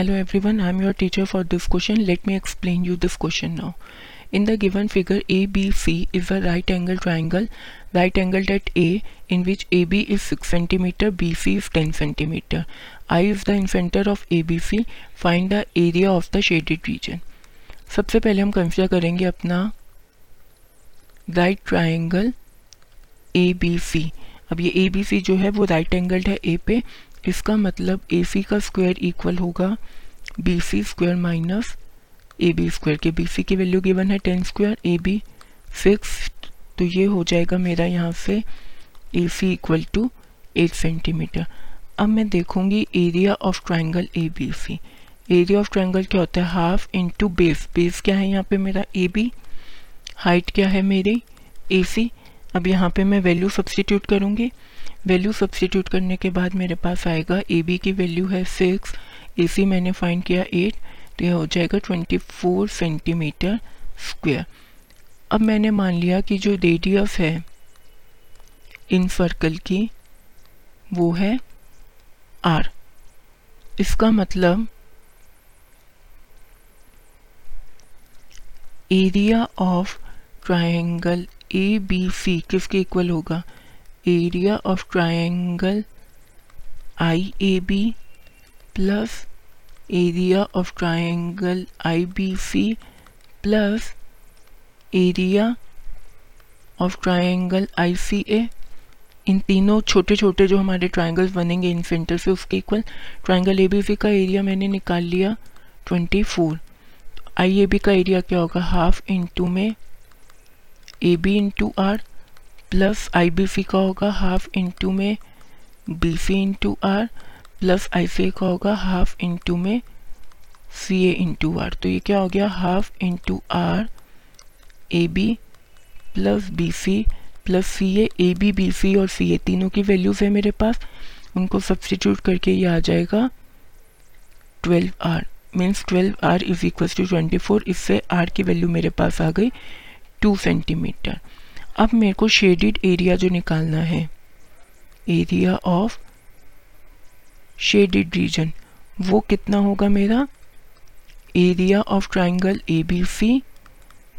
Hello 0.00 0.12
everyone 0.40 0.60
I 0.60 0.68
am 0.68 0.80
your 0.82 0.92
teacher 0.98 1.24
for 1.24 1.42
this 1.44 1.66
question 1.70 1.96
let 1.96 2.20
me 2.26 2.34
explain 2.34 2.84
you 2.84 2.94
this 2.96 3.16
question 3.16 3.50
now 3.50 3.70
in 4.34 4.44
the 4.44 4.50
given 4.60 4.86
figure 4.88 5.22
A 5.30 5.44
B 5.46 5.72
C 5.72 5.94
is 6.14 6.32
a 6.34 6.38
right 6.44 6.70
angle 6.70 6.96
triangle 6.96 7.48
right 7.94 8.18
angle 8.18 8.46
at 8.46 8.70
A 8.76 9.00
in 9.30 9.42
which 9.44 9.66
A 9.72 9.84
B 9.84 10.00
is 10.00 10.20
six 10.20 10.50
centimetre 10.50 11.10
B 11.10 11.32
C 11.34 11.54
is 11.56 11.70
ten 11.74 11.92
centimetre 11.92 12.64
I 13.10 13.28
is 13.30 13.44
the 13.46 13.54
incentre 13.66 14.08
of 14.08 14.24
A 14.32 14.42
B 14.42 14.58
C 14.58 14.84
find 15.16 15.52
the 15.52 15.64
area 15.76 16.12
of 16.12 16.30
the 16.36 16.40
shaded 16.40 16.80
region 16.88 17.20
सबसे 17.96 18.20
पहले 18.20 18.42
हम 18.42 18.50
consider 18.50 18.88
करेंगे 18.88 19.24
अपना 19.24 19.60
right 21.30 21.58
triangle 21.66 22.32
A 23.36 23.52
B 23.54 23.78
C 23.78 24.10
अब 24.52 24.60
ये 24.60 24.72
ए 24.76 24.88
B 24.88 25.04
सी 25.04 25.20
जो 25.20 25.36
है, 25.36 25.50
वो 25.50 25.64
राइट 25.64 25.94
एंगल्ड 25.94 26.28
है 26.28 26.38
ए 26.44 26.56
पे. 26.56 26.82
इसका 27.28 27.56
मतलब 27.56 28.00
ए 28.12 28.22
सी 28.24 28.42
का 28.42 28.58
स्क्वायर 28.58 28.98
इक्वल 29.02 29.38
होगा 29.38 29.76
B 30.40 30.58
C 30.60 30.82
square 30.82 31.16
minus 31.16 31.74
A 32.42 32.52
B 32.52 32.68
square 32.70 32.98
के 33.02 33.10
बी 33.10 33.26
सी 33.26 33.42
की 33.42 33.56
वैल्यू 33.56 33.80
गिवन 33.80 34.10
है 34.10 34.18
ten 34.18 34.42
square 34.42 34.76
A 34.86 34.96
B 34.98 35.20
six 35.82 36.30
तो 36.78 36.84
ये 36.84 37.04
हो 37.04 37.24
जाएगा 37.24 37.58
मेरा 37.58 37.84
यहाँ 37.84 38.12
से 38.12 38.42
A 39.16 39.26
C 39.28 39.52
equal 39.52 39.84
to 39.94 40.10
eight 40.56 40.72
centimetre 40.74 41.46
अब 41.98 42.08
मैं 42.08 42.28
देखूँगी 42.28 42.86
area 42.96 43.34
of 43.34 43.60
triangle 43.66 44.08
A 44.16 44.28
B 44.38 44.50
C 44.56 44.78
area 45.30 45.58
of 45.60 45.70
triangle 45.72 46.04
क्या 46.04 46.20
होता 46.20 46.40
है? 46.40 46.46
हाफ़ 46.48 46.88
इंटू 46.94 47.28
बेस 47.28 47.68
बेस 47.74 48.00
क्या 48.00 48.16
है 48.16 48.28
यहाँ 48.28 48.42
पे 48.50 48.56
मेरा 48.58 48.84
ए 48.96 49.06
बी 49.08 49.30
हाइट 50.16 50.50
क्या 50.50 50.68
है 50.68 50.82
मेरी? 50.82 51.22
ए 51.72 51.82
सी 51.84 52.10
अब 52.54 52.66
यहाँ 52.66 52.90
पे 52.96 53.04
मैं 53.04 53.20
वैल्यू 53.20 53.48
सब्सटीट्यूट 53.48 54.06
करूँगी। 54.06 54.50
वैल्यू 55.06 55.32
सब्सटीट्यूट 55.32 55.88
करने 55.88 56.16
के 56.16 56.30
बाद 56.30 56.54
मेरे 56.54 56.74
पास 56.76 57.06
आएगा 57.08 57.40
ए 57.50 57.60
बी 57.62 57.76
की 57.78 57.92
वैल्यू 57.92 58.26
है 58.28 58.44
सिक्स, 58.46 58.94
ए 59.38 59.46
सी 59.46 59.64
मैंने 59.64 59.92
फाइंड 59.92 60.22
किया 60.24 60.44
एट 60.54 60.74
तो 61.18 61.24
यह 61.24 61.34
हो 61.34 61.46
जाएगा 61.46 61.78
ट्वेंटी 61.78 62.18
फोर 62.18 62.68
सेंटीमीटर 62.68 63.58
स्क्वेयर। 64.10 64.44
अब 65.30 65.40
मैंने 65.40 65.70
मान 65.70 65.94
लिया 65.94 66.20
कि 66.20 66.38
जो 66.38 66.54
रेडियस 66.54 67.16
है 67.18 67.32
इन 68.90 69.08
सर्कल 69.08 69.56
की, 69.56 69.88
वो 70.92 71.10
है 71.12 71.38
आर। 72.44 72.70
इसका 73.80 74.10
मतलब 74.10 74.66
area 78.92 79.46
of 79.58 79.96
triangle 80.46 81.26
A 81.54 81.78
B 81.78 82.08
C 82.14 82.38
किसके 82.50 82.80
इक्वल 82.80 83.10
होगा? 83.10 83.42
Area 84.08 84.56
of 84.66 84.84
triangle 84.92 85.84
I 87.00 87.32
A 87.42 87.58
B 87.60 87.82
plus 88.74 89.26
area 89.90 90.46
of 90.54 90.72
triangle 90.78 91.66
I 91.86 92.04
B 92.16 92.34
C 92.36 92.72
plus 93.42 93.92
area 94.94 95.54
of 96.80 96.96
triangle 97.02 97.68
I 97.78 97.94
C 97.96 98.24
A 98.28 98.48
इन 99.26 99.38
तीनों 99.38 99.80
छोटे 99.80 100.16
छोटे 100.16 100.46
जो 100.46 100.58
हमारे 100.58 100.88
ट्राइंगल्स 100.88 101.32
बनेंगे 101.32 101.70
इन 101.70 101.82
सेंटर 101.82 102.16
से 102.18 102.30
उसके 102.30 102.56
equal 102.56 102.82
triangle 103.24 103.60
A 103.60 103.68
B 103.68 103.82
C 103.82 103.96
का 103.96 104.08
एरिया 104.08 104.42
मैंने 104.42 104.68
निकाल 104.68 105.02
लिया 105.04 105.36
twenty 105.86 106.22
four 106.22 106.58
I 107.38 107.60
A 107.60 107.66
B 107.66 107.78
का 107.78 107.92
एरिया 107.92 108.20
क्या 108.20 108.38
होगा? 108.38 108.60
हाफ़ 108.60 109.02
इंटू 109.12 109.46
में 109.46 109.74
A 111.02 111.16
B 111.16 111.36
into 111.36 111.72
R 111.78 112.02
plus 112.70 113.08
I 113.16 113.30
B 113.30 113.46
C 113.46 113.62
का 113.62 113.78
होगा 113.78 114.10
हाफ़ 114.12 114.48
इंटू 114.56 114.90
में 114.92 115.16
B 115.90 116.16
C 116.16 116.34
into 116.42 116.76
R 116.84 117.08
plus 117.60 117.88
I 117.96 118.06
C 118.06 118.24
A 118.24 118.30
का 118.30 118.46
होगा 118.46 118.74
हाफ़ 118.74 119.14
इंटू 119.24 119.56
में 119.56 119.80
सी 120.80 121.02
ए 121.04 121.10
इंटू 121.22 121.58
आर 121.58 121.74
तो 121.82 121.88
ये 121.88 121.98
क्या 122.06 122.18
हो 122.18 122.28
गया? 122.28 122.48
Half 122.48 122.90
into 123.04 123.40
R 123.50 123.88
A 124.92 125.06
B 125.08 125.26
plus 126.14 126.50
B 126.50 126.70
C 126.72 127.04
plus 127.44 127.66
C 127.66 127.94
A 128.00 128.08
A 128.20 128.32
B 128.34 128.52
B 128.52 128.70
C 128.72 128.94
और 128.96 129.08
सी 129.08 129.30
ए 129.34 129.38
तीनों 129.46 129.68
की 129.68 129.82
वैल्यूज़ 129.82 130.24
है 130.24 130.30
मेरे 130.30 130.50
पास। 130.60 130.80
उनको 131.36 131.60
सब्सटीट्यूट 131.60 132.20
करके 132.20 132.52
ये 132.52 132.66
आ 132.66 132.78
जाएगा 132.78 133.28
twelve 134.62 134.92
R 135.08 135.26
means 135.56 135.84
twelve 135.88 136.26
R 136.26 136.42
is 136.42 136.66
equal 136.66 136.88
to 136.96 137.04
twenty 137.06 137.38
four 137.38 137.64
इससे 137.68 138.00
आर 138.12 138.30
की 138.36 138.42
वैल्यू 138.42 138.68
मेरे 138.68 138.90
पास 138.98 139.20
आ 139.20 139.30
गई 139.30 139.50
टू 140.22 140.36
सेंटीमीटर 140.36 141.18
अब 141.78 141.90
मेरे 141.94 142.12
को 142.12 142.28
शेडिड 142.28 142.78
एरिया 142.84 143.16
जो 143.16 143.28
निकालना 143.28 143.82
है। 143.82 144.08
एरिया 145.08 145.54
ऑफ़ 145.66 145.98
शेडिड 147.58 148.16
रीजन 148.16 148.52
वो 149.00 149.20
कितना 149.20 149.58
होगा 149.58 149.88
मेरा? 149.88 150.26
Area 151.36 151.80
of 151.80 152.08
triangle 152.12 152.60
A 152.70 152.82
B 152.82 153.04
C 153.04 153.42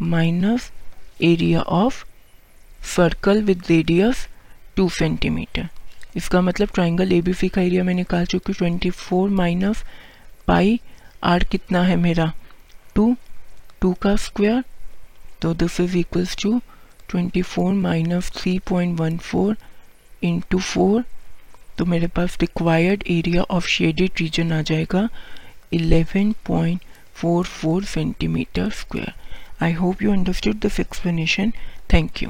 minus 0.01 0.71
area 1.21 1.61
of 1.61 2.03
circle 2.85 3.41
with 3.43 3.63
radius 3.69 4.27
two 4.75 4.87
centimetre 4.89 5.67
इसका 6.15 6.41
मतलब 6.41 6.69
ट्राइंगल 6.73 7.11
ए 7.13 7.21
बी 7.21 7.33
सी 7.33 7.49
का 7.49 7.61
एरिया 7.61 7.83
मैं 7.83 7.93
निकाल 7.93 8.25
चुकी 8.25 8.51
हूँ। 8.51 8.57
Twenty 8.57 8.89
four 8.89 9.29
minus 9.29 9.83
pi 10.47 10.79
R 11.23 11.43
कितना 11.43 11.81
है 11.83 11.95
मेरा? 11.95 12.31
टू 12.95 13.15
टू 13.81 13.93
का 13.93 14.15
स्क्वायर 14.15 14.63
तो 15.41 15.53
this 15.53 15.79
is 15.79 15.97
equals 15.97 16.35
to 16.43 16.59
twenty 17.11 17.41
four 17.43 17.73
minus 17.73 18.31
three 18.35 18.57
point 18.69 18.99
one 18.99 19.17
four 19.29 19.55
into 20.23 20.59
four 20.59 21.03
तो 21.77 21.85
मेरे 21.85 22.07
पास 22.15 22.37
required 22.41 23.03
area 23.09 23.43
of 23.51 23.67
shaded 23.67 24.11
region 24.21 24.51
आ 24.53 24.61
जाएगा 24.71 25.07
eleven 25.73 26.31
point 26.47 26.81
four 27.21 27.45
four 27.45 27.83
centimetre 27.85 28.69
square 28.79 29.13
I 29.63 29.73
hope 29.73 30.01
you 30.03 30.11
understood 30.11 30.59
this 30.61 30.79
explanation 30.79 31.51
thank 31.93 32.23
you 32.23 32.29